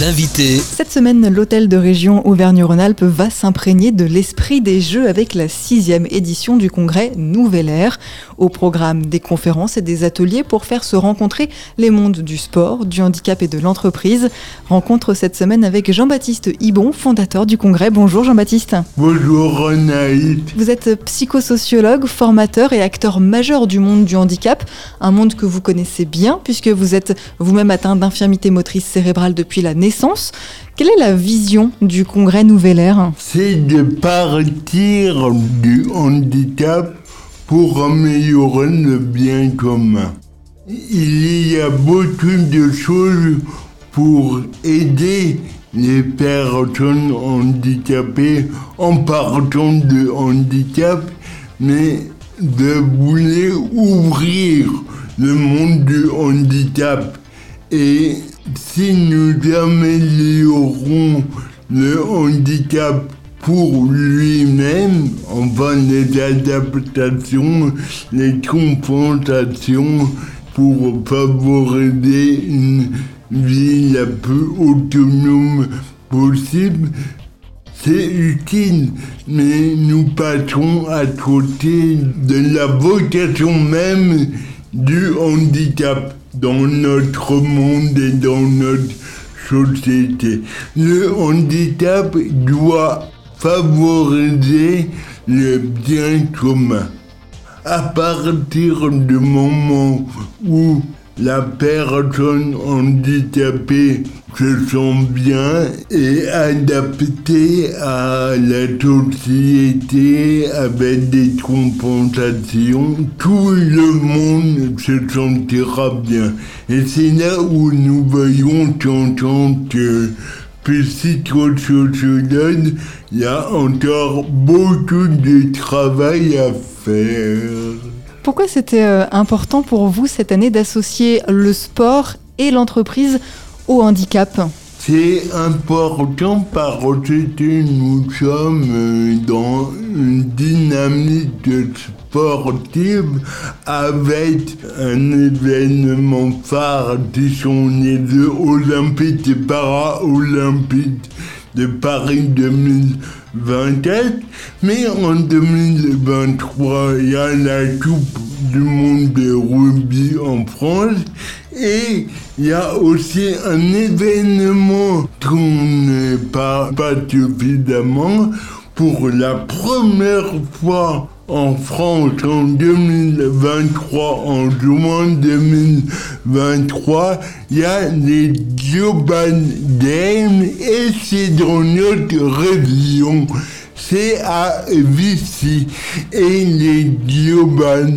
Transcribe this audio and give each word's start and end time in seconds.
L'invité 0.00 0.58
Cette 0.58 0.90
semaine, 0.90 1.28
l'hôtel 1.28 1.68
de 1.68 1.76
région 1.76 2.26
Auvergne-Rhône-Alpes 2.26 3.04
va 3.04 3.30
s'imprégner 3.30 3.92
de 3.92 4.04
l'esprit 4.04 4.60
des 4.60 4.80
Jeux 4.80 5.08
avec 5.08 5.34
la 5.34 5.46
sixième 5.46 6.06
édition 6.10 6.56
du 6.56 6.70
congrès 6.70 7.12
Nouvelle 7.16 7.68
Ère. 7.68 8.00
Au 8.38 8.48
programme 8.48 9.06
des 9.06 9.20
conférences 9.20 9.76
et 9.76 9.82
des 9.82 10.02
ateliers 10.02 10.42
pour 10.42 10.64
faire 10.64 10.82
se 10.82 10.96
rencontrer 10.96 11.48
les 11.78 11.90
mondes 11.90 12.20
du 12.22 12.38
sport, 12.38 12.86
du 12.86 13.02
handicap 13.02 13.42
et 13.42 13.46
de 13.46 13.58
l'entreprise. 13.58 14.30
Rencontre 14.68 15.14
cette 15.14 15.36
semaine 15.36 15.64
avec 15.64 15.92
Jean-Baptiste 15.92 16.50
Ibon, 16.60 16.90
fondateur 16.90 17.46
du 17.46 17.56
congrès. 17.56 17.90
Bonjour 17.90 18.24
Jean-Baptiste. 18.24 18.74
Bonjour 18.96 19.58
Renaïd. 19.58 20.40
Vous 20.56 20.70
êtes 20.70 21.04
psychosociologue, 21.04 22.06
formateur 22.06 22.72
et 22.72 22.82
acteur 22.82 23.20
majeur 23.20 23.68
du 23.68 23.78
monde 23.78 24.06
du 24.06 24.16
handicap, 24.16 24.68
un 25.00 25.12
monde 25.12 25.34
que 25.34 25.46
vous 25.46 25.60
connaissez 25.60 26.04
bien 26.04 26.40
puisque 26.42 26.68
vous 26.68 26.96
êtes 26.96 27.16
vous-même 27.38 27.70
atteint 27.70 27.94
d'infirmité 27.94 28.50
motrice 28.50 28.86
cérébrale 28.86 29.34
depuis 29.34 29.62
la 29.62 29.74
Quelle 30.76 30.88
est 30.88 30.98
la 30.98 31.14
vision 31.14 31.70
du 31.82 32.04
congrès 32.06 32.42
Nouvelle 32.42 32.78
Ère 32.78 33.12
C'est 33.18 33.66
de 33.66 33.82
partir 33.82 35.30
du 35.62 35.86
handicap 35.94 36.94
pour 37.46 37.84
améliorer 37.84 38.68
le 38.68 38.98
bien 38.98 39.50
commun. 39.50 40.14
Il 40.68 41.52
y 41.52 41.60
a 41.60 41.68
beaucoup 41.68 42.26
de 42.50 42.72
choses 42.72 43.36
pour 43.92 44.40
aider 44.64 45.40
les 45.74 46.02
personnes 46.02 47.12
handicapées 47.12 48.46
en 48.78 48.96
partant 48.96 49.74
de 49.74 50.10
handicap, 50.10 51.02
mais 51.60 52.00
de 52.40 52.72
vouloir 52.74 53.74
ouvrir 53.74 54.66
le 55.18 55.34
monde 55.34 55.84
du 55.84 56.08
handicap. 56.10 57.18
Et 57.70 58.16
si 58.54 58.92
nous 58.92 59.34
améliorons 59.54 61.24
le 61.70 62.04
handicap 62.04 63.12
pour 63.40 63.86
lui-même, 63.90 65.10
enfin 65.30 65.76
les 65.76 66.20
adaptations, 66.20 67.72
les 68.12 68.40
compensations 68.40 70.08
pour 70.54 71.02
favoriser 71.06 72.44
une 72.46 72.90
vie 73.30 73.90
la 73.90 74.06
plus 74.06 74.48
autonome 74.58 75.68
possible, 76.08 76.90
c'est 77.74 78.06
utile, 78.06 78.90
mais 79.28 79.74
nous 79.76 80.04
passons 80.04 80.86
à 80.88 81.04
côté 81.06 81.96
de 81.96 82.54
la 82.54 82.66
vocation 82.66 83.58
même 83.60 84.28
du 84.72 85.12
handicap 85.20 86.13
dans 86.34 86.66
notre 86.66 87.34
monde 87.34 87.98
et 87.98 88.12
dans 88.12 88.40
notre 88.40 88.94
société. 89.48 90.42
Le 90.76 91.14
handicap 91.14 92.16
doit 92.46 93.08
favoriser 93.36 94.90
le 95.26 95.58
bien 95.58 96.26
commun. 96.38 96.88
À 97.64 97.80
partir 97.80 98.90
du 98.90 99.18
moment 99.18 100.06
où 100.46 100.82
la 101.18 101.42
personne 101.42 102.54
handicapée 102.66 104.02
se 104.36 104.66
sent 104.66 105.06
bien 105.10 105.68
et 105.90 106.26
adaptée 106.28 107.72
à 107.76 108.34
la 108.36 108.66
société 108.80 110.50
avec 110.50 111.10
des 111.10 111.36
compensations, 111.40 112.96
tout 113.18 113.50
le 113.50 113.92
monde 113.92 114.80
se 114.80 115.08
sentira 115.08 116.02
bien. 116.04 116.32
Et 116.68 116.84
c'est 116.84 117.12
là 117.12 117.40
où 117.40 117.70
nous 117.70 118.04
voyons 118.04 118.72
qu'en 118.72 119.14
tant 119.14 119.54
que 119.70 120.10
psychosociologue, 120.64 122.74
il 123.12 123.20
y 123.20 123.24
a 123.24 123.48
encore 123.52 124.24
beaucoup 124.24 125.06
de 125.06 125.52
travail 125.52 126.38
à 126.38 126.52
faire. 126.52 127.93
Pourquoi 128.24 128.48
c'était 128.48 128.82
euh, 128.82 129.04
important 129.12 129.60
pour 129.60 129.86
vous 129.88 130.06
cette 130.06 130.32
année 130.32 130.48
d'associer 130.48 131.20
le 131.28 131.52
sport 131.52 132.14
et 132.38 132.50
l'entreprise 132.50 133.20
au 133.68 133.82
handicap? 133.82 134.40
C'est 134.78 135.30
important 135.34 136.40
parce 136.40 136.82
que 137.06 137.62
nous 137.70 138.10
sommes 138.10 138.64
euh, 138.70 139.16
dans 139.26 139.70
une 139.94 140.22
dynamique 140.22 141.50
sportive 142.10 143.20
avec 143.66 144.56
un 144.78 145.12
événement 145.12 146.30
phare 146.42 146.96
qui 147.12 147.28
sont 147.28 147.68
les 147.68 148.06
Jeux 148.08 148.30
olympiques 148.30 149.28
et 149.28 149.34
de 151.54 151.66
Paris 151.66 152.30
2024. 153.34 154.20
Mais 154.62 154.86
en 154.86 155.14
2023, 155.14 156.94
il 156.98 157.10
y 157.10 157.16
a 157.16 157.34
la 157.34 157.66
Coupe 157.76 158.18
du 158.52 158.58
monde 158.58 159.12
de 159.12 159.32
rugby 159.32 160.16
en 160.18 160.46
France. 160.46 160.98
Et 161.56 162.06
il 162.38 162.46
y 162.46 162.52
a 162.52 162.74
aussi 162.74 163.28
un 163.46 163.60
événement 163.60 165.08
qu'on 165.24 165.36
ne 165.36 166.16
parle 166.16 166.74
pas 166.74 166.94
suffisamment 167.08 168.30
pour 168.74 169.08
la 169.08 169.34
première 169.34 170.32
fois 170.60 171.08
en 171.28 171.54
France 171.56 172.22
en 172.24 172.44
2023, 172.44 174.24
en 174.26 174.50
juin 174.50 175.08
2023, 175.08 177.20
il 177.50 177.58
y 177.58 177.64
a 177.64 177.88
les 177.88 178.30
Global 178.30 179.42
et 179.84 180.92
c'est 181.02 181.36
dans 181.36 181.60
notre 181.60 182.16
région. 182.16 183.26
C'est 183.76 184.20
à 184.22 184.64
Vichy. 184.68 185.66
Et 186.12 186.44
les 186.44 186.84
Global 186.84 187.92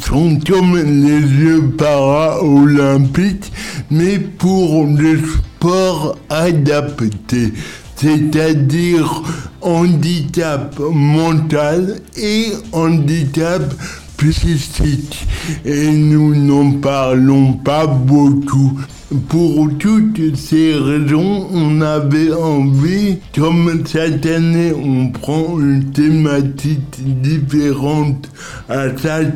sont 0.00 0.38
comme 0.46 0.76
les 0.76 1.28
Jeux 1.28 1.70
para-olympiques, 1.76 3.52
mais 3.90 4.18
pour 4.18 4.86
le 4.86 5.18
sport 5.18 6.16
adapté 6.28 7.52
c'est-à-dire 8.00 9.22
handicap 9.60 10.78
mental 10.78 11.96
et 12.16 12.52
handicap 12.72 13.62
psychique. 14.18 15.26
Et 15.64 15.90
nous 15.90 16.34
n'en 16.34 16.72
parlons 16.72 17.54
pas 17.54 17.86
beaucoup. 17.86 18.78
Pour 19.30 19.70
toutes 19.78 20.36
ces 20.36 20.74
raisons, 20.74 21.48
on 21.50 21.80
avait 21.80 22.30
envie, 22.30 23.16
comme 23.34 23.82
cette 23.86 24.26
année 24.26 24.74
on 24.74 25.08
prend 25.08 25.58
une 25.58 25.92
thématique 25.92 27.00
différente 27.00 28.30
à 28.68 28.88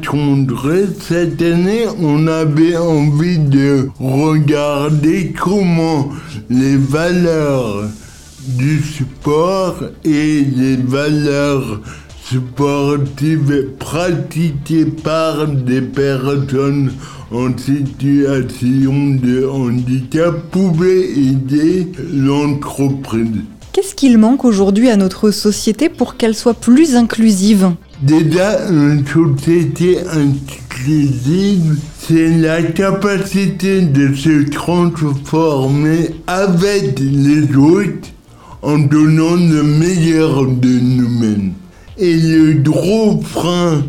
congrès, 0.06 0.84
cette 1.00 1.40
année 1.40 1.86
on 1.98 2.26
avait 2.26 2.76
envie 2.76 3.38
de 3.38 3.88
regarder 3.98 5.32
comment 5.32 6.10
les 6.50 6.76
valeurs 6.76 7.88
du 8.48 8.82
sport 8.82 9.82
et 10.04 10.44
les 10.44 10.76
valeurs 10.76 11.80
sportives 12.24 13.68
pratiquées 13.78 14.86
par 14.86 15.46
des 15.46 15.82
personnes 15.82 16.92
en 17.30 17.56
situation 17.56 19.16
de 19.22 19.46
handicap 19.46 20.50
pouvaient 20.50 21.10
aider 21.10 21.92
l'entreprise. 22.12 23.42
Qu'est-ce 23.72 23.94
qu'il 23.94 24.18
manque 24.18 24.44
aujourd'hui 24.44 24.90
à 24.90 24.96
notre 24.96 25.30
société 25.30 25.88
pour 25.88 26.16
qu'elle 26.16 26.34
soit 26.34 26.54
plus 26.54 26.94
inclusive? 26.94 27.70
Déjà, 28.02 28.68
une 28.68 29.04
société 29.06 29.98
inclusive, 30.00 31.78
c'est 31.98 32.36
la 32.36 32.62
capacité 32.62 33.80
de 33.82 34.14
se 34.14 34.50
transformer 34.50 36.10
avec 36.26 36.98
les 37.00 37.56
autres 37.56 38.10
en 38.62 38.78
donnant 38.78 39.34
le 39.34 39.62
meilleur 39.62 40.46
de 40.46 40.78
nous-mêmes. 40.80 41.52
Et 41.98 42.16
le 42.16 42.54
gros 42.54 43.20
frein 43.20 43.82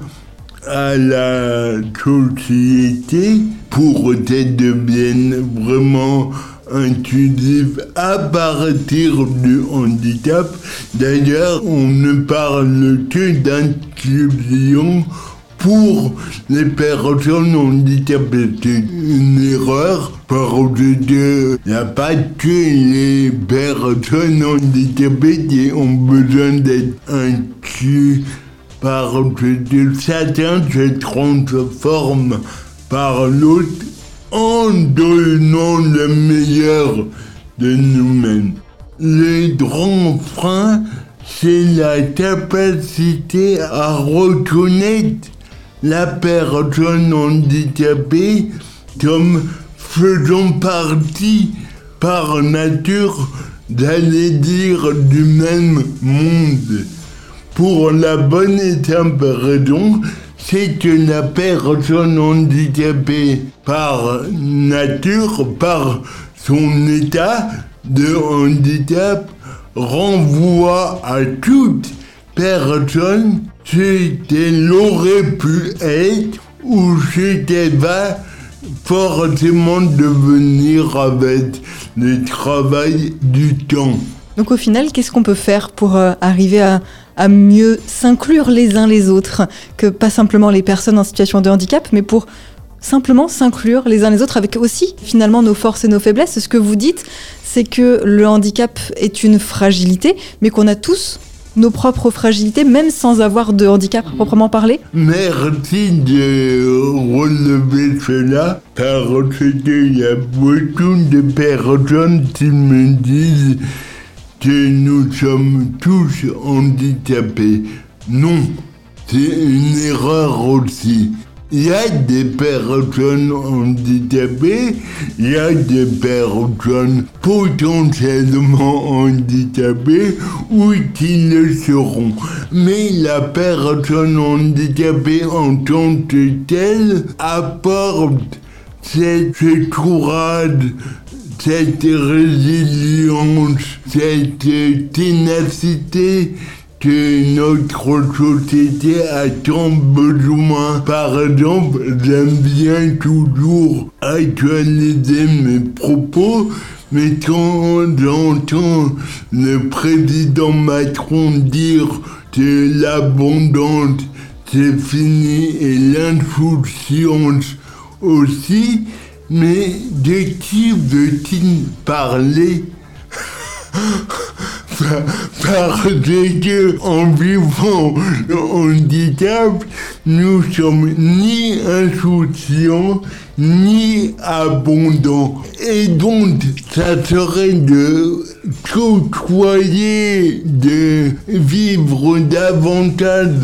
à 0.67 0.97
la 0.97 1.75
société 2.03 3.41
pour 3.69 4.13
qu'elle 4.25 4.55
devienne 4.55 5.45
vraiment 5.61 6.31
intuitive 6.71 7.85
à 7.95 8.17
partir 8.17 9.25
du 9.25 9.61
handicap. 9.71 10.55
D'ailleurs, 10.93 11.61
on 11.65 11.87
ne 11.87 12.13
parle 12.13 13.01
que 13.09 13.31
d'inclusion 13.31 15.05
pour 15.63 16.12
les 16.50 16.65
personnes 16.65 17.56
handicapées. 17.56 18.50
C'est 18.62 18.80
une 18.80 19.42
erreur 19.42 20.12
parce 20.27 20.77
qu'il 20.77 21.57
n'y 21.65 21.74
a 21.74 21.86
pas 21.86 22.15
que 22.15 22.48
les 22.48 23.31
personnes 23.31 24.44
handicapées 24.44 25.45
qui 25.45 25.71
ont 25.74 25.94
besoin 25.94 26.60
d'être 26.60 27.00
inclus 27.07 28.25
parce 28.81 29.33
que 29.39 29.94
certains 29.94 30.62
se 30.69 31.00
transforment 31.00 32.39
par 32.89 33.27
l'autre 33.27 33.86
en 34.31 34.69
donnant 34.69 35.77
le 35.77 36.07
meilleur 36.09 37.06
de 37.57 37.74
nous-mêmes. 37.74 38.51
Le 39.00 39.56
grand 39.56 40.19
frein, 40.19 40.83
c'est 41.25 41.63
la 41.63 42.01
capacité 42.01 43.62
à 43.62 43.95
reconnaître 43.95 45.30
la 45.83 46.07
personne 46.07 47.13
handicapée 47.13 48.50
comme 49.00 49.44
faisant 49.77 50.53
partie 50.53 51.51
par 52.00 52.41
nature, 52.41 53.30
d'aller 53.69 54.31
dire, 54.31 54.94
du 54.94 55.24
même 55.24 55.83
monde. 56.01 56.85
Pour 57.56 57.91
la 57.91 58.18
bonne 58.18 58.59
et 58.59 58.83
simple 58.83 59.25
raison, 59.25 60.01
c'est 60.38 60.80
que 60.80 60.89
la 60.89 61.21
personne 61.21 62.18
handicapée 62.18 63.41
par 63.65 64.21
nature, 64.31 65.47
par 65.59 66.01
son 66.35 66.88
état 66.88 67.50
de 67.85 68.15
handicap, 68.15 69.30
renvoie 69.75 71.01
à 71.03 71.24
toute 71.25 71.89
personne 72.35 73.41
ce 73.63 74.10
qu'elle 74.27 74.71
aurait 74.71 75.31
pu 75.38 75.74
être 75.81 76.39
ou 76.63 76.95
qu'elle 77.48 77.77
va 77.77 78.19
forcément 78.86 79.81
devenir 79.81 80.95
avec 80.95 81.62
le 81.98 82.24
travail 82.24 83.13
du 83.21 83.56
temps. 83.56 83.98
Donc 84.38 84.51
au 84.51 84.57
final, 84.57 84.92
qu'est-ce 84.92 85.12
qu'on 85.12 85.24
peut 85.24 85.33
faire 85.36 85.71
pour 85.71 85.95
euh, 85.95 86.13
arriver 86.21 86.62
à 86.62 87.27
mieux 87.27 87.80
s'inclure 87.86 88.50
les 88.50 88.75
uns 88.75 88.88
les 88.88 89.10
autres 89.10 89.44
que 89.77 89.88
pas 89.88 90.09
simplement 90.09 90.50
les 90.50 90.63
personnes 90.63 90.98
en 90.98 91.04
situation 91.04 91.42
de 91.42 91.50
handicap, 91.50 91.89
mais 91.92 92.01
pour 92.01 92.25
simplement 92.80 93.27
s'inclure 93.27 93.88
les 93.88 94.04
uns 94.04 94.09
les 94.09 94.21
autres 94.21 94.38
avec 94.38 94.57
aussi 94.57 94.95
finalement 95.01 95.44
nos 95.44 95.54
forces 95.54 95.83
et 95.83 95.88
nos 95.88 96.00
faiblesses? 96.00 96.39
Ce 96.39 96.48
que 96.48 96.57
vous 96.57 96.75
dites, 96.75 97.04
c'est 97.44 97.63
que 97.63 98.01
le 98.04 98.27
handicap 98.27 98.80
est 98.98 99.24
une 99.24 99.39
fragilité, 99.39 100.16
mais 100.42 100.50
qu'on 100.50 100.68
a 100.68 100.75
tous 100.75 101.19
nos 101.55 101.69
propres 101.71 102.09
fragilités, 102.11 102.63
même 102.63 102.89
sans 102.89 103.21
avoir 103.21 103.53
de 103.53 103.67
handicap 103.67 104.05
proprement 104.15 104.50
parlé 104.50 104.79
Merci 104.94 105.91
de 105.91 107.15
relever 107.17 108.00
cela, 108.00 108.61
parce 108.75 109.38
qu'il 109.38 109.97
y 109.97 110.03
a 110.03 110.15
beaucoup 110.15 110.95
de 111.09 111.21
personnes 111.21 112.25
qui 112.33 112.45
me 112.45 112.94
disent 112.95 113.57
que 114.39 114.67
nous 114.67 115.11
sommes 115.11 115.71
tous 115.79 116.25
handicapés. 116.44 117.63
Non, 118.09 118.39
c'est 119.07 119.17
une 119.17 119.77
erreur 119.85 120.47
aussi. 120.47 121.11
Il 121.55 121.65
y 121.65 121.71
a 121.71 121.88
des 121.88 122.25
personnes 122.25 123.31
handicapées, 123.31 124.75
il 125.19 125.29
y 125.33 125.35
a 125.35 125.53
des 125.53 125.85
personnes 125.85 127.05
potentiellement 127.21 128.89
handicapées 128.89 130.17
ou 130.50 130.73
qui 130.95 131.29
le 131.29 131.53
seront. 131.53 132.13
Mais 132.51 132.89
la 132.89 133.21
personne 133.21 134.17
handicapée 134.17 135.25
en 135.25 135.57
tant 135.57 135.95
que 135.97 136.31
telle 136.47 137.05
apporte 137.19 138.39
cette 138.81 139.69
courage, 139.69 140.73
cette 141.38 141.83
résilience, 141.83 143.61
cette 143.88 144.91
ténacité 144.91 146.33
que 146.83 147.33
notre 147.33 148.13
société 148.13 149.07
a 149.07 149.30
tant 149.30 149.69
besoin. 149.69 150.81
Par 150.81 151.21
exemple, 151.21 151.80
j'aime 152.03 152.35
bien 152.35 152.97
toujours 153.00 153.88
actualiser 154.01 155.25
mes 155.27 155.62
propos, 155.62 156.51
mais 156.91 157.15
quand 157.25 157.85
j'entends 157.97 158.91
le 159.31 159.69
président 159.69 160.51
Macron 160.51 161.31
dire 161.31 161.88
que 162.33 162.81
l'abondance 162.81 164.01
c'est 164.51 164.77
fini 164.77 165.56
et 165.62 165.77
l'insouciance 165.77 167.56
aussi, 168.01 168.81
mais 169.30 169.74
de 169.89 170.24
qui 170.38 170.74
veut-il 170.74 171.63
parler? 171.85 172.65
parce 175.43 175.83
que 175.83 176.79
en 176.81 177.11
vivant 177.11 177.93
le 178.27 178.37
handicap, 178.37 179.63
nous 180.05 180.43
sommes 180.51 180.93
ni 180.97 181.59
insouciants 181.61 183.01
ni 183.37 184.15
abondants. 184.21 185.41
Et 185.67 185.87
donc, 185.87 186.41
ça 186.71 187.03
serait 187.03 187.53
de 187.53 188.23
côtoyer, 188.71 190.43
de 190.45 191.11
vivre 191.27 192.19
davantage 192.19 193.35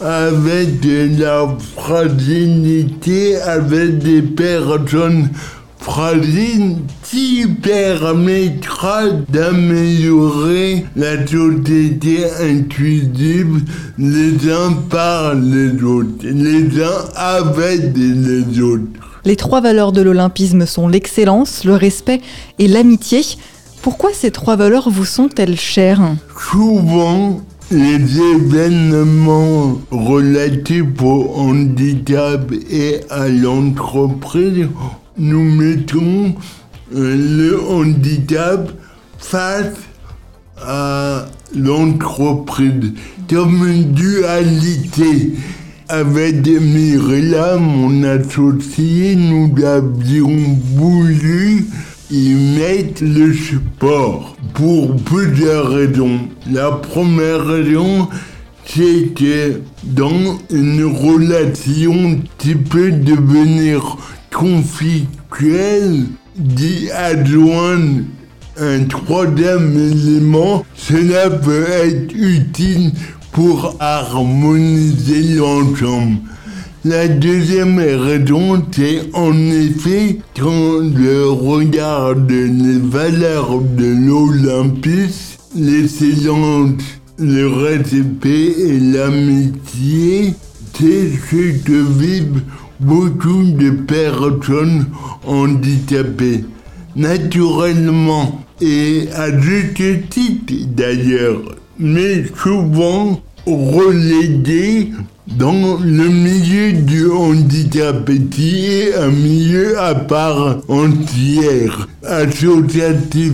avec 0.00 0.84
la 1.18 1.56
fragilité, 1.76 3.36
avec 3.36 3.98
des 3.98 4.22
personnes 4.22 5.28
fragile 5.82 6.76
qui 7.02 7.44
permettra 7.46 9.10
d'améliorer 9.28 10.86
la 10.96 11.26
société 11.26 12.24
inclusive 12.40 13.62
les 13.98 14.50
uns 14.50 14.72
par 14.88 15.34
les 15.34 15.82
autres, 15.82 16.24
les 16.24 16.82
uns 16.82 17.04
avec 17.14 17.96
les 17.96 18.60
autres. 18.60 18.84
Les 19.24 19.36
trois 19.36 19.60
valeurs 19.60 19.92
de 19.92 20.02
l'olympisme 20.02 20.66
sont 20.66 20.88
l'excellence, 20.88 21.64
le 21.64 21.74
respect 21.74 22.20
et 22.58 22.68
l'amitié. 22.68 23.22
Pourquoi 23.82 24.10
ces 24.12 24.30
trois 24.30 24.56
valeurs 24.56 24.88
vous 24.90 25.04
sont-elles 25.04 25.58
chères? 25.58 26.16
Souvent, 26.50 27.40
les 27.70 28.20
événements 28.20 29.80
relatifs 29.90 31.02
au 31.02 31.32
handicap 31.36 32.52
et 32.70 33.00
à 33.10 33.28
l'entreprise 33.28 34.68
nous 35.18 35.44
mettons 35.44 36.34
euh, 36.94 37.16
le 37.38 37.60
handicap 37.68 38.70
face 39.18 39.76
à 40.60 41.26
l'entreprise 41.54 42.92
comme 43.28 43.66
une 43.66 43.92
dualité. 43.92 45.32
Avec 45.88 46.46
Mirella, 46.46 47.58
mon 47.58 48.02
associé, 48.04 49.14
nous 49.14 49.52
avions 49.62 50.58
voulu 50.74 51.66
y 52.10 52.30
mettre 52.30 53.04
le 53.04 53.34
sport 53.34 54.36
pour 54.54 54.96
plusieurs 54.96 55.68
raisons. 55.68 56.20
La 56.50 56.70
première 56.70 57.44
raison, 57.44 58.08
c'est 58.64 59.12
que 59.14 59.60
dans 59.82 60.38
une 60.50 60.84
relation 60.84 62.20
qui 62.38 62.54
peut 62.54 62.92
devenir 62.92 63.98
conflictuel 64.32 66.06
d'y 66.36 66.90
adjoindre 66.90 68.02
un 68.58 68.84
troisième 68.84 69.76
élément, 69.78 70.64
cela 70.74 71.30
peut 71.30 71.66
être 71.68 72.12
utile 72.14 72.92
pour 73.32 73.76
harmoniser 73.80 75.34
l'ensemble. 75.36 76.18
La 76.84 77.06
deuxième 77.06 77.78
raison, 77.78 78.62
c'est 78.72 79.02
en 79.14 79.32
effet 79.50 80.18
quand 80.36 80.82
je 80.96 81.24
regarde 81.28 82.28
les 82.28 82.78
valeurs 82.78 83.60
de 83.60 83.86
l'Olympisme, 83.86 85.38
l'excellence, 85.56 86.82
le 87.18 87.46
respect 87.46 88.54
et 88.58 88.80
l'amitié, 88.80 90.34
c'est 90.76 91.10
ce 91.30 91.52
que 91.64 92.00
vivent 92.00 92.42
beaucoup 92.82 93.44
de 93.44 93.70
personnes 93.70 94.86
handicapées. 95.26 96.44
Naturellement, 96.94 98.42
et 98.60 99.08
à 99.14 99.30
d'ailleurs, 99.30 101.40
mais 101.78 102.24
souvent 102.42 103.20
reléguées 103.46 104.92
dans 105.26 105.78
le 105.78 106.08
milieu 106.08 106.72
du 106.72 107.10
handicap 107.10 108.10
qui 108.30 108.66
est 108.66 108.94
un 108.94 109.10
milieu 109.10 109.80
à 109.80 109.94
part 109.94 110.58
entière, 110.68 111.88
associatif 112.04 113.32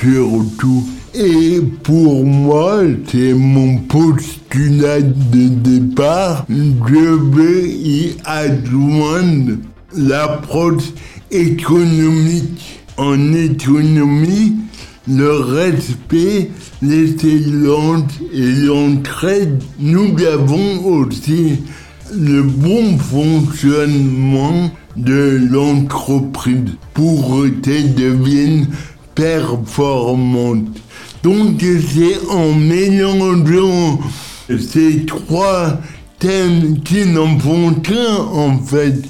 surtout. 0.00 0.84
Et 1.14 1.60
pour 1.82 2.24
moi, 2.24 2.82
c'est 3.10 3.34
mon 3.34 3.78
postulat 3.78 5.00
de 5.00 5.48
départ, 5.48 6.46
je 6.48 7.34
vais 7.34 7.68
y 7.68 8.16
adjoindre 8.24 9.56
l'approche 9.96 10.92
économique. 11.32 12.80
En 12.96 13.32
économie, 13.32 14.56
le 15.08 15.32
respect, 15.38 16.50
l'excellence 16.82 18.12
et 18.32 18.52
l'entraide, 18.52 19.60
nous 19.80 20.14
avons 20.32 20.84
aussi 20.84 21.56
le 22.14 22.42
bon 22.42 22.98
fonctionnement 22.98 24.70
de 24.96 25.40
l'entreprise 25.50 26.76
pour 26.94 27.44
qu'elle 27.62 27.94
devienne 27.94 28.66
performante. 29.14 30.68
Donc 31.22 31.60
c'est 31.60 32.30
en 32.30 32.52
mélangeant 32.54 34.00
ces 34.48 35.04
trois 35.04 35.80
thèmes 36.18 36.80
qui 36.82 37.06
n'en 37.06 37.38
font 37.38 37.74
qu'un 37.74 38.16
en 38.16 38.58
fait 38.58 39.02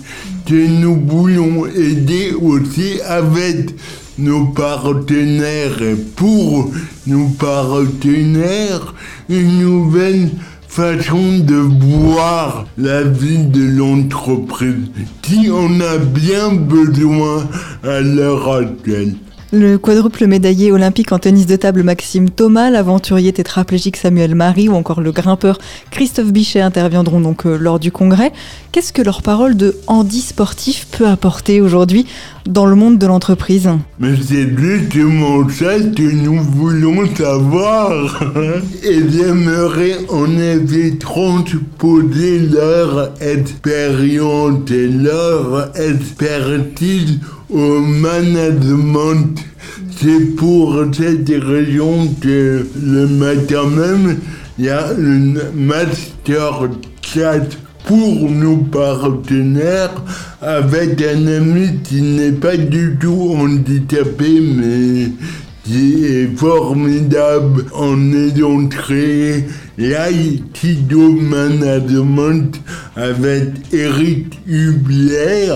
que 0.47 0.67
nous 0.67 1.01
voulons 1.07 1.67
aider 1.67 2.33
aussi 2.33 3.01
avec 3.07 3.71
nos 4.19 4.47
partenaires 4.47 5.81
et 5.83 5.95
pour 5.95 6.71
nos 7.07 7.29
partenaires 7.29 8.95
une 9.29 9.61
nouvelle 9.61 10.31
façon 10.69 11.39
de 11.39 11.57
voir 11.57 12.67
la 12.79 13.03
vie 13.03 13.45
de 13.45 13.65
l'entreprise 13.77 14.89
qui 15.23 15.51
en 15.51 15.81
a 15.81 15.99
bien 15.99 16.53
besoin 16.53 17.49
à 17.83 18.01
l'heure 18.01 18.53
actuelle? 18.53 19.15
Le 19.53 19.79
quadruple 19.79 20.29
médaillé 20.29 20.71
olympique 20.71 21.11
en 21.11 21.19
tennis 21.19 21.45
de 21.45 21.57
table 21.57 21.83
Maxime 21.83 22.31
Thomas, 22.31 22.71
l'aventurier 22.71 23.33
tétraplégique 23.33 23.97
Samuel 23.97 24.37
Marie 24.37 24.69
ou 24.69 24.75
encore 24.75 25.01
le 25.01 25.11
grimpeur 25.11 25.59
Christophe 25.91 26.31
Bichet 26.33 26.61
interviendront 26.61 27.21
donc 27.21 27.47
euh, 27.47 27.57
lors 27.57 27.81
du 27.81 27.91
congrès. 27.91 28.31
Qu'est-ce 28.71 28.93
que 28.93 29.03
leur 29.03 29.23
parole 29.23 29.57
de 29.57 29.77
handi 29.89 30.21
sportif 30.21 30.87
peut 30.93 31.09
apporter 31.09 31.61
aujourd'hui 31.61 32.07
dans 32.47 32.65
le 32.65 32.77
monde 32.77 32.99
de 32.99 33.09
l'entreprise? 33.09 33.69
Mais 33.99 34.15
c'est 34.25 34.57
justement 34.57 35.49
ça 35.49 35.81
que 35.81 36.13
nous 36.13 36.41
voulons 36.45 37.05
savoir. 37.17 38.23
Et 38.85 39.01
j'aimerais 39.11 39.97
en 40.11 40.31
effet 40.39 40.97
transposer 40.97 42.39
leur 42.39 43.11
expérience 43.21 44.71
et 44.71 44.87
leur 44.87 45.77
expertise 45.77 47.19
au 47.53 47.81
management. 47.81 49.39
C'est 49.97 50.37
pour 50.37 50.83
cette 50.93 51.29
raison 51.29 52.09
que 52.21 52.67
le 52.83 53.07
matin 53.07 53.67
même, 53.67 54.19
il 54.59 54.65
y 54.67 54.71
a 54.71 54.93
une 54.99 55.41
master 55.55 56.69
chat 57.03 57.47
pour 57.85 58.31
nos 58.31 58.59
partenaires 58.59 60.03
avec 60.41 61.03
un 61.03 61.27
ami 61.27 61.81
qui 61.83 62.03
n'est 62.03 62.33
pas 62.33 62.57
du 62.57 62.97
tout 63.01 63.35
handicapé 63.37 64.41
mais 64.41 65.11
qui 65.65 66.05
est 66.05 66.37
formidable 66.37 67.67
en 67.75 68.13
ayant 68.13 68.67
créé 68.69 69.45
l'ITDO 69.79 71.13
Management 71.13 72.61
avec 72.97 73.49
Eric 73.73 74.41
Hubler 74.47 75.55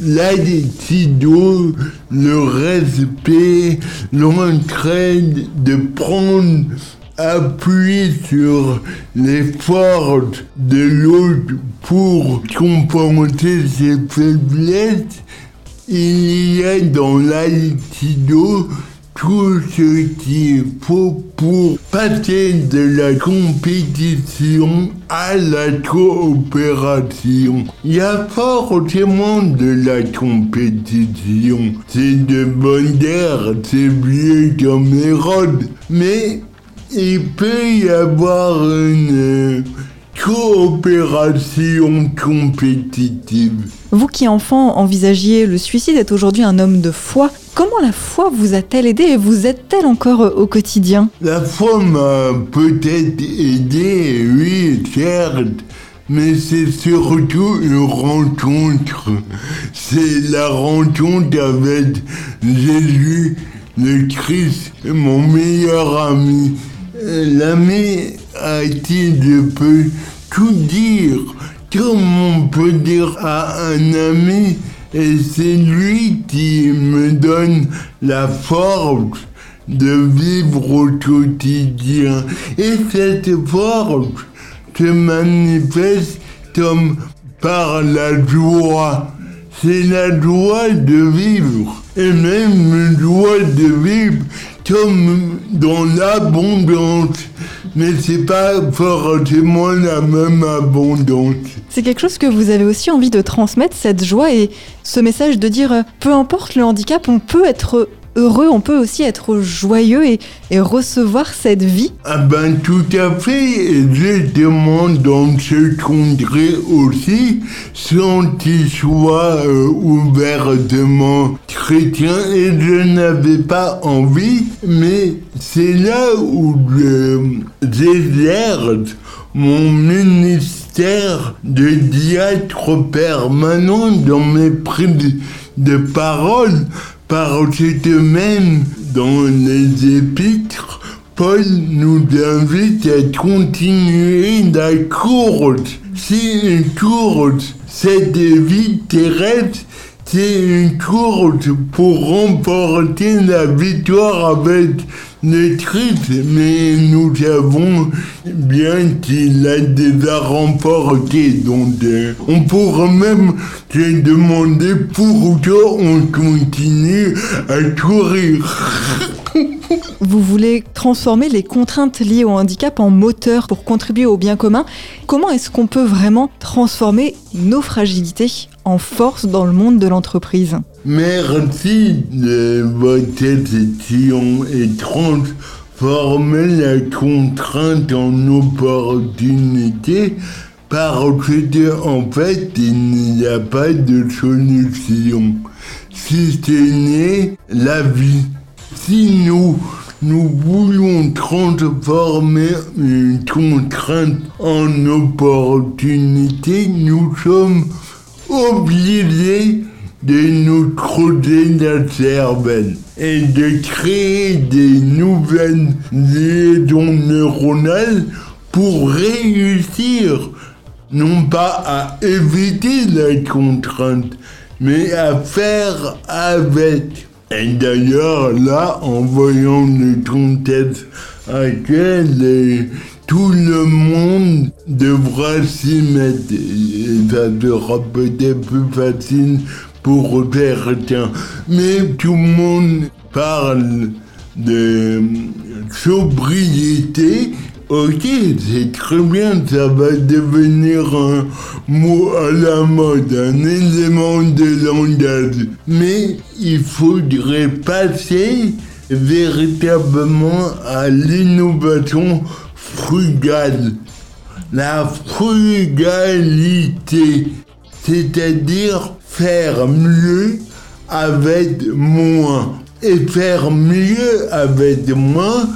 l'attitude, 0.00 1.76
le 2.10 2.42
respect, 2.42 3.78
l'entraide 4.12 5.46
de 5.62 5.76
prendre 5.76 6.64
appui 7.18 8.12
sur 8.28 8.82
les 9.14 9.44
forces 9.44 10.44
de 10.56 10.82
l'autre 10.82 11.54
pour 11.82 12.42
compenser 12.56 13.66
ses 13.66 13.96
faiblesses, 14.08 15.22
il 15.88 16.56
y 16.56 16.64
a 16.64 16.80
dans 16.80 17.16
l'aïkido 17.16 18.68
tout 19.16 19.60
ce 19.60 20.02
qu'il 20.20 20.64
faut 20.80 21.24
pour 21.36 21.78
passer 21.90 22.52
de 22.52 22.96
la 22.96 23.14
compétition 23.14 24.90
à 25.08 25.34
la 25.36 25.72
coopération. 25.72 27.64
Il 27.84 27.94
y 27.94 28.00
a 28.00 28.26
forcément 28.28 29.42
de 29.42 29.84
la 29.84 30.02
compétition. 30.02 31.72
C'est 31.88 32.26
de 32.26 32.44
bonne 32.44 32.92
guerre, 32.92 33.54
c'est 33.62 33.88
vieux 33.88 34.54
comme 34.62 34.92
Hérode. 34.94 35.68
Mais 35.88 36.42
il 36.94 37.24
peut 37.30 37.68
y 37.68 37.88
avoir 37.88 38.62
une 38.68 39.64
coopération 40.22 42.10
compétitive. 42.22 43.70
Vous 43.96 44.08
qui 44.08 44.28
enfant 44.28 44.76
envisagiez 44.76 45.46
le 45.46 45.56
suicide 45.56 45.96
êtes 45.96 46.12
aujourd'hui 46.12 46.42
un 46.42 46.58
homme 46.58 46.82
de 46.82 46.90
foi. 46.90 47.30
Comment 47.54 47.80
la 47.80 47.92
foi 47.92 48.30
vous 48.30 48.52
a-t-elle 48.52 48.84
aidé 48.84 49.04
et 49.04 49.16
vous 49.16 49.46
aide-t-elle 49.46 49.86
encore 49.86 50.20
euh, 50.20 50.34
au 50.36 50.46
quotidien? 50.46 51.08
La 51.22 51.40
foi 51.40 51.82
m'a 51.82 52.34
peut-être 52.52 53.22
aidé, 53.22 54.28
oui, 54.36 54.82
certes, 54.94 55.64
mais 56.10 56.34
c'est 56.34 56.70
surtout 56.70 57.58
une 57.62 57.86
rencontre. 57.86 59.12
C'est 59.72 60.28
la 60.28 60.48
rencontre 60.48 61.40
avec 61.40 61.96
Jésus, 62.44 63.38
le 63.78 64.06
Christ, 64.08 64.72
mon 64.84 65.26
meilleur 65.26 66.02
ami. 66.02 66.52
L'ami 67.02 68.12
à 68.38 68.60
qui 68.66 69.16
je 69.22 69.40
peux 69.40 69.84
tout 70.30 70.52
dire, 70.52 71.34
comme 71.72 72.20
on 72.20 72.48
peut 72.48 72.72
dire 72.72 73.16
à 73.20 73.68
un 73.68 73.92
ami, 73.92 74.58
et 74.94 75.16
c'est 75.18 75.56
lui 75.56 76.22
qui 76.28 76.72
me 76.72 77.12
donne 77.12 77.66
la 78.02 78.28
force 78.28 79.20
de 79.68 80.08
vivre 80.08 80.70
au 80.70 80.86
quotidien. 80.86 82.24
Et 82.56 82.76
cette 82.90 83.46
force 83.46 84.06
se 84.76 84.84
manifeste 84.84 86.20
comme 86.54 86.96
par 87.40 87.82
la 87.82 88.24
joie. 88.26 89.12
C'est 89.62 89.82
la 89.82 90.20
joie 90.20 90.70
de 90.70 91.08
vivre. 91.10 91.82
Et 91.96 92.12
même 92.12 92.52
une 92.52 92.98
joie 92.98 93.40
de 93.40 93.72
vivre 93.82 94.24
comme 94.68 95.38
dans 95.52 95.84
l'abondance. 95.84 97.18
Mais 97.78 97.92
c'est 98.00 98.24
pas 98.24 98.54
forcément 98.72 99.68
la 99.68 100.00
même 100.00 100.42
abondance. 100.42 101.36
C'est 101.68 101.82
quelque 101.82 102.00
chose 102.00 102.16
que 102.16 102.26
vous 102.26 102.48
avez 102.48 102.64
aussi 102.64 102.90
envie 102.90 103.10
de 103.10 103.20
transmettre, 103.20 103.76
cette 103.76 104.02
joie 104.02 104.32
et 104.32 104.48
ce 104.82 104.98
message 104.98 105.38
de 105.38 105.46
dire, 105.48 105.72
euh, 105.72 105.82
peu 106.00 106.10
importe 106.14 106.54
le 106.54 106.64
handicap, 106.64 107.06
on 107.06 107.18
peut 107.18 107.44
être 107.44 107.86
heureux, 108.16 108.48
on 108.50 108.60
peut 108.60 108.78
aussi 108.78 109.02
être 109.02 109.40
joyeux 109.40 110.04
et, 110.04 110.18
recevoir 110.58 111.26
cette 111.34 111.62
vie. 111.62 111.92
Ah 112.04 112.18
ben 112.18 112.56
tout 112.62 112.86
à 112.98 113.10
fait, 113.10 113.78
exactement 113.78 114.88
dans 114.88 115.38
ce 115.38 115.76
congrès 115.76 116.54
aussi, 116.70 117.42
sans 117.74 118.26
qu'il 118.36 118.70
soit 118.70 119.44
euh, 119.44 119.66
ouvertement 119.68 121.38
chrétien 121.46 122.16
et 122.34 122.58
je 122.58 122.94
n'avais 122.94 123.38
pas 123.38 123.80
envie, 123.82 124.44
mais 124.66 125.14
c'est 125.38 125.74
là 125.74 126.14
où 126.18 126.56
j'exerce 127.62 128.96
mon 129.34 129.70
ministère 129.70 131.34
de 131.44 131.68
diatre 131.68 132.82
permanent 132.90 133.90
dans 133.90 134.20
mes 134.20 134.50
prises 134.50 135.16
de 135.58 135.76
parole 135.76 136.66
parce 137.08 137.56
que 137.56 137.98
même 137.98 138.64
dans 138.94 139.24
les 139.24 139.98
épîtres, 139.98 140.80
Paul 141.14 141.44
nous 141.70 142.02
invite 142.12 142.86
à 142.86 143.18
continuer 143.18 144.42
la 144.52 144.74
course. 144.84 145.78
C'est 145.94 146.42
une 146.42 146.74
course, 146.74 147.54
cette 147.66 148.16
vie 148.16 148.80
terrestre, 148.88 149.60
c'est 150.04 150.42
une 150.42 150.78
course 150.78 151.48
pour 151.72 152.08
remporter 152.08 153.20
la 153.20 153.46
victoire 153.46 154.38
avec 154.38 154.70
Christ, 155.56 156.10
mais 156.24 156.76
nous 156.76 157.14
savons 157.14 157.90
bien 158.24 158.90
qu'il 159.02 159.46
a 159.46 159.58
déjà 159.58 160.18
remporté. 160.18 161.30
Donc, 161.44 161.74
on 162.28 162.40
pourrait 162.42 162.92
même 162.92 163.34
se 163.72 164.00
demander 164.00 164.74
pourquoi 164.92 165.74
on 165.78 166.06
continue 166.06 167.14
à 167.48 167.62
courir. 167.80 169.15
Vous 170.00 170.20
voulez 170.20 170.64
transformer 170.74 171.28
les 171.28 171.42
contraintes 171.42 172.00
liées 172.00 172.24
au 172.24 172.30
handicap 172.30 172.80
en 172.80 172.90
moteur 172.90 173.46
pour 173.46 173.64
contribuer 173.64 174.06
au 174.06 174.16
bien 174.16 174.36
commun. 174.36 174.64
Comment 175.06 175.30
est-ce 175.30 175.50
qu'on 175.50 175.66
peut 175.66 175.84
vraiment 175.84 176.30
transformer 176.38 177.14
nos 177.34 177.62
fragilités 177.62 178.48
en 178.64 178.78
force 178.78 179.26
dans 179.26 179.44
le 179.44 179.52
monde 179.52 179.78
de 179.78 179.88
l'entreprise? 179.88 180.56
Merci 180.84 182.04
de 182.12 182.62
votre 182.62 183.14
question 183.14 184.44
et 184.44 184.68
transformer 184.76 186.46
la 186.46 186.80
contrainte 186.80 187.92
en 187.92 188.28
opportunité 188.28 190.16
parce 190.68 191.26
que 191.26 191.80
en 191.82 192.10
fait 192.10 192.50
il 192.56 192.74
n'y 192.74 193.26
a 193.26 193.38
pas 193.38 193.72
de 193.72 194.08
solution. 194.10 195.34
Si 195.92 196.40
c'est 196.44 196.52
né 196.52 197.38
la 197.48 197.82
vie 197.82 198.24
si 198.76 199.24
nous, 199.24 199.58
nous 200.02 200.28
voulons 200.28 201.10
transformer 201.12 202.50
une 202.76 203.24
contrainte 203.24 204.20
en 204.38 204.86
opportunité, 204.86 206.68
nous 206.68 207.14
sommes 207.16 207.64
obligé 208.28 209.64
de 210.02 210.20
nous 210.44 210.70
creuser 210.70 211.56
la 211.58 211.88
cervelle 211.88 212.76
et 212.98 213.22
de 213.22 213.58
créer 213.62 214.36
des 214.36 214.80
nouvelles 214.80 215.68
liaisons 215.92 216.92
neuronales 216.92 218.04
pour 218.52 218.90
réussir 218.90 220.30
non 220.92 221.24
pas 221.24 221.62
à 221.66 221.98
éviter 222.04 222.86
la 222.86 223.20
contrainte, 223.28 224.16
mais 224.60 224.92
à 224.92 225.16
faire 225.16 225.96
avec. 226.08 227.06
Et 227.30 227.54
d'ailleurs, 227.54 228.32
là, 228.32 228.78
en 228.82 229.00
voyant 229.00 229.66
le 229.66 229.96
contexte 230.08 230.86
actuel, 231.28 232.68
tout 233.06 233.30
le 233.30 233.64
monde 233.64 234.50
devra 234.68 235.42
s'y 235.42 235.82
mettre. 235.82 236.32
Et 236.32 237.10
ça 237.10 237.28
sera 237.40 237.82
peut-être 237.82 238.40
plus 238.42 238.72
facile 238.72 239.40
pour 239.82 240.24
certains. 240.32 241.10
Mais 241.48 241.84
tout 241.98 242.12
le 242.12 242.18
monde 242.18 242.90
parle 243.12 243.90
de 244.36 245.02
sobriété 245.72 247.32
Ok, 247.68 248.06
c'est 248.38 248.70
très 248.70 249.00
bien, 249.00 249.42
ça 249.44 249.66
va 249.66 249.90
devenir 249.90 250.94
un 250.94 251.26
mot 251.66 252.12
à 252.14 252.30
la 252.30 252.62
mode, 252.62 253.12
un 253.12 253.44
élément 253.44 254.22
de 254.22 254.64
langage. 254.64 255.48
Mais 255.66 256.16
il 256.38 256.62
faudrait 256.62 257.48
passer 257.48 258.54
véritablement 258.88 260.50
à 260.64 260.88
l'innovation 260.88 262.22
frugale. 262.54 263.72
La 264.52 264.88
frugalité, 265.04 266.52
c'est-à-dire 267.82 268.92
faire 269.04 269.66
mieux 269.66 270.38
avec 270.88 271.66
moins. 271.74 272.60
Et 272.80 272.98
faire 273.08 273.50
mieux 273.50 274.32
avec 274.32 274.88
moins, 274.94 275.48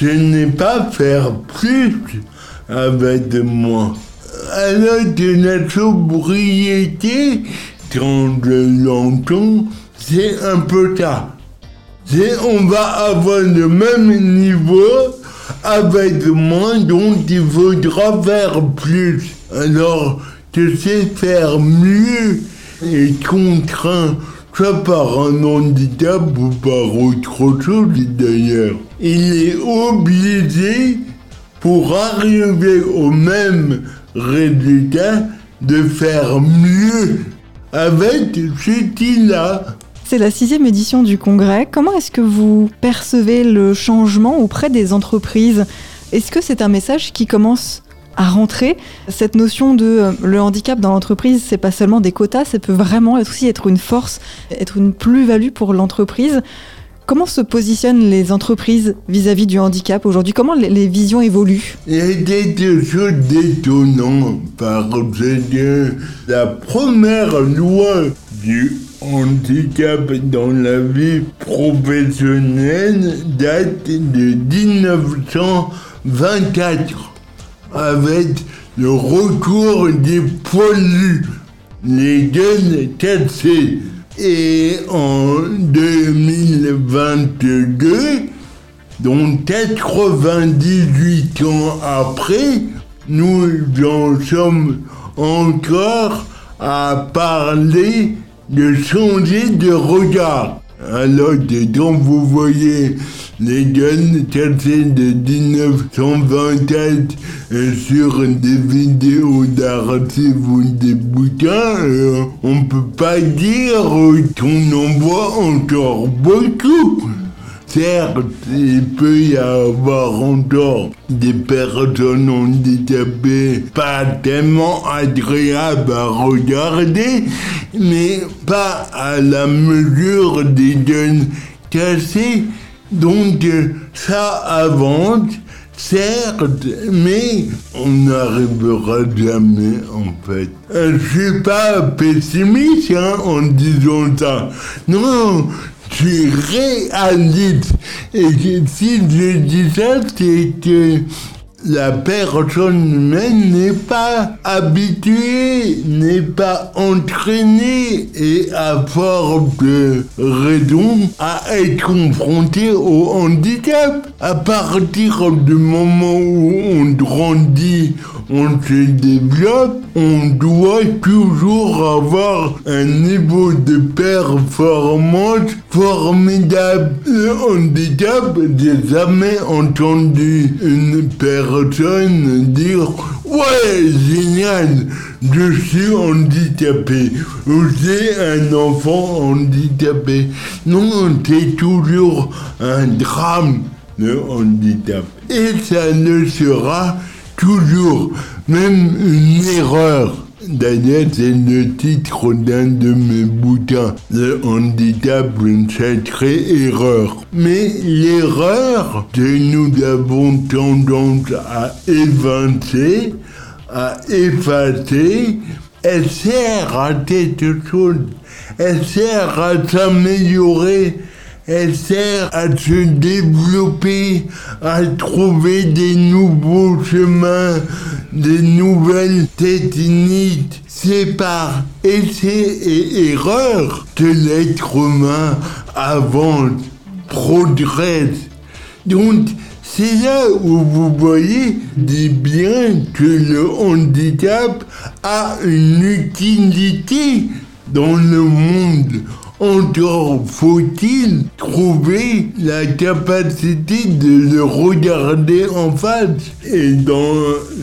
ce 0.00 0.06
n'est 0.06 0.46
pas 0.46 0.90
faire 0.90 1.32
plus 1.34 2.00
avec 2.70 3.34
moi. 3.44 3.94
Alors 4.54 5.04
de 5.14 5.44
la 5.44 5.68
sobriété, 5.68 7.42
quand 7.92 8.38
je 8.42 8.82
l'entends, 8.82 9.66
c'est 9.98 10.42
un 10.42 10.60
peu. 10.60 10.94
C'est 12.06 12.38
on 12.38 12.66
va 12.66 12.82
avoir 13.10 13.40
le 13.40 13.68
même 13.68 14.38
niveau 14.38 15.18
avec 15.62 16.24
moi, 16.26 16.78
donc 16.78 17.28
il 17.28 17.44
faudra 17.46 18.22
faire 18.22 18.64
plus. 18.74 19.32
Alors, 19.54 20.22
je 20.56 20.76
sais 20.76 21.12
faire 21.14 21.58
mieux 21.58 22.40
et 22.82 23.12
contraint 23.28 24.16
par 24.68 25.18
un 25.18 25.42
handicap 25.42 26.22
ou 26.38 26.50
par 26.50 26.96
autre 26.96 27.60
chose 27.62 27.98
d'ailleurs. 28.10 28.76
Il 29.00 29.48
est 29.48 29.56
obligé, 29.56 30.98
pour 31.60 31.96
arriver 31.96 32.82
au 32.82 33.10
même 33.10 33.82
résultat, 34.14 35.24
de 35.62 35.82
faire 35.82 36.40
mieux 36.40 37.20
avec 37.72 38.34
ce 38.34 38.84
qu'il. 38.94 39.38
C'est 40.04 40.18
la 40.18 40.30
sixième 40.30 40.66
édition 40.66 41.02
du 41.02 41.18
congrès. 41.18 41.68
Comment 41.70 41.92
est-ce 41.92 42.10
que 42.10 42.20
vous 42.20 42.70
percevez 42.80 43.44
le 43.44 43.74
changement 43.74 44.38
auprès 44.38 44.68
des 44.68 44.92
entreprises? 44.92 45.64
Est-ce 46.12 46.30
que 46.30 46.42
c'est 46.42 46.62
un 46.62 46.68
message 46.68 47.12
qui 47.12 47.26
commence 47.26 47.82
à 48.16 48.28
rentrer. 48.28 48.76
Cette 49.08 49.34
notion 49.34 49.74
de 49.74 49.84
euh, 49.84 50.12
le 50.22 50.40
handicap 50.40 50.80
dans 50.80 50.90
l'entreprise, 50.90 51.42
c'est 51.46 51.58
pas 51.58 51.70
seulement 51.70 52.00
des 52.00 52.12
quotas, 52.12 52.44
ça 52.44 52.58
peut 52.58 52.72
vraiment 52.72 53.14
aussi 53.14 53.48
être 53.48 53.66
une 53.66 53.78
force, 53.78 54.20
être 54.50 54.76
une 54.76 54.92
plus-value 54.92 55.50
pour 55.50 55.72
l'entreprise. 55.72 56.42
Comment 57.06 57.26
se 57.26 57.40
positionnent 57.40 58.08
les 58.08 58.30
entreprises 58.30 58.94
vis-à-vis 59.08 59.48
du 59.48 59.58
handicap 59.58 60.06
aujourd'hui? 60.06 60.32
Comment 60.32 60.54
les, 60.54 60.86
visions 60.86 61.20
évoluent? 61.20 61.76
Il 61.88 61.96
y 61.96 62.00
a 62.00 62.14
des 62.14 62.84
choses 62.84 63.14
détonnantes 63.28 64.42
parce 64.56 65.18
que 65.50 65.92
la 66.28 66.46
première 66.46 67.40
loi 67.40 68.04
du 68.44 68.76
handicap 69.00 70.12
dans 70.24 70.52
la 70.52 70.78
vie 70.78 71.22
professionnelle 71.40 73.16
date 73.36 73.88
de 73.88 74.34
1924 74.34 77.09
avec 77.74 78.44
le 78.76 78.90
recours 78.90 79.88
des 79.90 80.20
poilus, 80.20 81.24
les 81.84 82.24
gueules 82.24 82.90
cassées. 82.98 83.78
Et 84.18 84.80
en 84.88 85.36
2022, 85.58 87.96
donc 89.00 89.44
98 89.44 91.42
ans 91.42 91.78
après, 91.82 92.62
nous 93.08 93.48
en 93.84 94.20
sommes 94.20 94.80
encore 95.16 96.26
à 96.58 97.08
parler 97.12 98.16
de 98.50 98.74
changer 98.74 99.48
de 99.50 99.72
regard. 99.72 100.60
Alors 100.88 101.36
dedans, 101.36 101.92
vous 101.92 102.24
voyez 102.26 102.96
les 103.38 103.66
gueules 103.66 104.24
cassées 104.30 104.84
de 104.84 105.12
1927 105.12 107.18
euh, 107.52 107.74
sur 107.74 108.26
des 108.26 108.56
vidéos 108.56 109.44
d'archives 109.44 110.48
ou 110.48 110.62
des 110.62 110.94
bouquins, 110.94 111.76
euh, 111.80 112.22
on 112.42 112.64
peut 112.64 112.88
pas 112.96 113.20
dire 113.20 113.82
qu'on 114.38 114.72
en 114.72 114.98
voit 114.98 115.36
encore 115.38 116.08
beaucoup. 116.08 117.10
Certes, 117.72 118.16
il 118.52 118.82
peut 118.82 119.16
y 119.16 119.36
avoir 119.36 120.12
encore 120.20 120.90
des 121.08 121.32
personnes 121.32 122.28
handicapées 122.28 123.62
pas 123.72 124.04
tellement 124.06 124.84
agréables 124.88 125.92
à 125.92 126.06
regarder, 126.06 127.26
mais 127.78 128.22
pas 128.44 128.88
à 128.92 129.20
la 129.20 129.46
mesure 129.46 130.44
des 130.44 130.78
jeunes 130.84 131.26
cassés. 131.70 132.42
Donc 132.90 133.46
ça 133.94 134.30
avance, 134.38 135.30
certes, 135.80 136.66
mais 136.90 137.46
on 137.74 137.88
n'arrivera 137.88 138.98
jamais 139.16 139.78
en 139.92 140.12
fait. 140.26 140.50
Euh, 140.74 140.98
je 140.98 141.20
suis 141.20 141.42
pas 141.42 141.82
pessimiste 141.82 142.92
hein, 142.92 143.14
en 143.24 143.42
disant 143.42 144.16
ça. 144.16 144.50
Non, 144.86 145.48
tu 145.88 146.30
réalises. 146.30 147.72
Et 148.12 148.28
si 148.66 148.98
je 148.98 149.38
dis 149.38 149.70
ça, 149.74 150.00
c'est 150.16 150.52
que 150.62 150.98
la 151.66 151.92
personne 151.92 152.94
humaine 152.94 153.52
n'est 153.52 153.72
pas 153.72 154.32
habituée, 154.44 155.82
n'est 155.86 156.22
pas 156.22 156.72
entraînée 156.74 158.08
et 158.14 158.48
à 158.54 158.84
forte 158.86 159.62
raison 160.18 160.98
à 161.18 161.42
être 161.52 161.86
confrontée 161.86 162.72
au 162.72 163.10
handicap. 163.10 164.08
À 164.20 164.34
partir 164.34 165.30
du 165.30 165.54
moment 165.54 166.16
où 166.16 166.52
on 166.72 166.84
grandit, 166.92 167.94
on 168.30 168.62
se 168.62 168.90
développe, 168.90 169.82
on 169.96 170.28
doit 170.36 170.84
toujours 171.02 172.04
avoir 172.04 172.54
un 172.64 172.84
niveau 172.84 173.52
de 173.52 173.78
performance 173.78 175.50
formidable. 175.70 176.92
Le 177.06 177.32
handicap, 177.32 178.38
j'ai 178.56 178.88
jamais 178.88 179.40
entendu 179.40 180.54
une 180.62 181.08
personne 181.18 181.49
dire 182.44 182.88
Ouais, 183.24 183.92
génial, 184.08 184.86
je 185.22 185.52
suis 185.52 185.94
handicapé, 185.94 187.12
j'ai 187.46 188.16
un 188.18 188.52
enfant 188.54 189.30
handicapé. 189.30 190.28
Non, 190.66 191.20
c'est 191.26 191.56
toujours 191.56 192.30
un 192.60 192.86
drame, 192.86 193.62
le 193.98 194.20
handicap. 194.22 195.04
Et 195.28 195.52
ça 195.62 195.92
ne 195.92 196.24
sera 196.26 196.96
toujours, 197.36 198.10
même 198.48 198.96
une 199.00 199.44
erreur. 199.56 200.26
D'ailleurs, 200.48 201.06
c'est 201.12 201.32
le 201.32 201.76
titre 201.76 202.32
d'un 202.32 202.66
de 202.66 202.94
mes 202.94 203.24
bouquins, 203.24 203.94
Le 204.10 204.40
handicap, 204.42 205.26
une 205.44 205.68
sacrée 205.68 206.64
erreur. 206.64 207.18
Mais 207.34 207.68
l'erreur 207.84 209.06
que 209.12 209.20
nous 209.20 209.84
avons 209.84 210.38
tendance 210.38 211.30
à 211.46 211.74
évincer, 211.86 213.14
à 213.68 213.98
effacer, 214.08 215.38
elle 215.82 216.08
sert 216.08 216.78
à 216.78 216.94
quelque 216.94 217.56
chose. 217.70 217.96
Elle 218.56 218.82
sert 218.84 219.38
à 219.38 219.52
s'améliorer. 219.68 221.00
Elle 221.52 221.74
sert 221.74 222.30
à 222.32 222.44
se 222.56 222.84
développer, 222.84 224.28
à 224.62 224.86
trouver 224.86 225.64
des 225.64 225.96
nouveaux 225.96 226.80
chemins, 226.84 227.56
des 228.12 228.40
nouvelles 228.40 229.26
techniques. 229.36 230.62
C'est 230.68 231.16
par 231.16 231.64
essai 231.82 232.28
et 232.28 233.10
erreur 233.10 233.84
que 233.96 234.04
l'être 234.04 234.76
humain 234.76 235.38
avance, 235.74 236.62
progresse. 237.08 238.28
Donc, 238.86 239.26
c'est 239.60 239.96
là 240.04 240.26
où 240.30 240.58
vous 240.58 240.94
voyez 240.96 241.58
bien 241.76 242.84
que 242.94 243.02
le 243.02 243.50
handicap 243.50 244.62
a 245.02 245.38
une 245.44 245.82
utilité 245.82 247.24
dans 247.74 247.96
le 247.96 248.22
monde. 248.22 249.02
Encore 249.40 250.20
faut-il 250.26 251.24
trouver 251.38 252.28
la 252.38 252.66
capacité 252.66 253.86
de 253.86 254.30
le 254.30 254.44
regarder 254.44 255.46
en 255.48 255.74
face. 255.74 256.30
Et 256.44 256.74
dans 256.74 257.14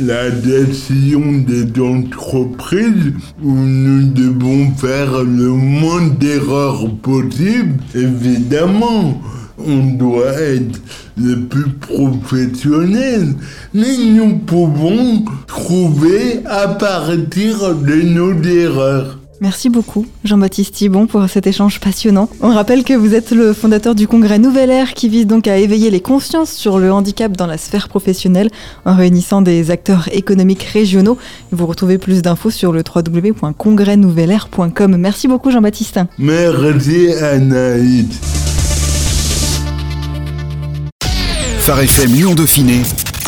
la 0.01 0.31
décision 0.31 1.21
des 1.45 1.79
entreprises, 1.79 3.13
où 3.43 3.51
nous 3.51 4.07
devons 4.07 4.71
faire 4.71 5.23
le 5.23 5.49
moins 5.49 6.07
d'erreurs 6.19 6.89
possible, 7.03 7.75
évidemment, 7.93 9.21
on 9.63 9.97
doit 9.97 10.33
être 10.33 10.81
le 11.15 11.41
plus 11.41 11.69
professionnel, 11.69 13.35
mais 13.75 13.97
nous 13.97 14.39
pouvons 14.39 15.25
trouver 15.45 16.41
à 16.45 16.69
partir 16.69 17.75
de 17.75 18.01
nos 18.01 18.33
erreurs. 18.41 19.16
Merci 19.39 19.69
beaucoup, 19.69 20.05
Jean-Baptiste 20.23 20.75
Thibon, 20.75 21.05
pour 21.05 21.27
cet 21.29 21.47
échange 21.47 21.79
passionnant. 21.79 22.29
On 22.41 22.53
rappelle 22.53 22.83
que 22.83 22.93
vous 22.93 23.13
êtes 23.13 23.31
le 23.31 23.53
fondateur 23.53 23.93
du 23.93 24.07
congrès 24.07 24.39
Nouvelle 24.39 24.71
Ère 24.71 24.93
qui 24.93 25.09
vise 25.09 25.27
donc 25.27 25.47
à 25.47 25.57
éveiller 25.57 25.91
les 25.91 26.01
consciences 26.01 26.51
sur 26.51 26.79
le 26.79 26.91
handicap 26.91 27.37
dans 27.37 27.45
la 27.45 27.57
sphère 27.57 27.87
professionnelle 27.87 28.49
en 28.85 28.95
réunissant 28.95 29.41
des 29.41 29.69
acteurs 29.69 30.09
économiques 30.11 30.63
régionaux. 30.63 31.17
Vous 31.51 31.67
retrouvez 31.67 31.97
plus 31.97 32.21
d'infos 32.21 32.49
sur 32.49 32.71
le 32.71 32.83
www.congrèsnouvellère.com. 32.83 34.97
Merci 34.97 35.27
beaucoup, 35.27 35.51
Jean-Baptiste. 35.51 35.99
Merci, 36.17 37.13
Anaïs. 37.13 38.05
Phare 41.59 41.81
FM 41.81 42.13
Lyon 42.13 42.33
Dauphiné 42.33 42.81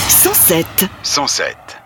107. 0.07 0.65
107. 1.03 1.78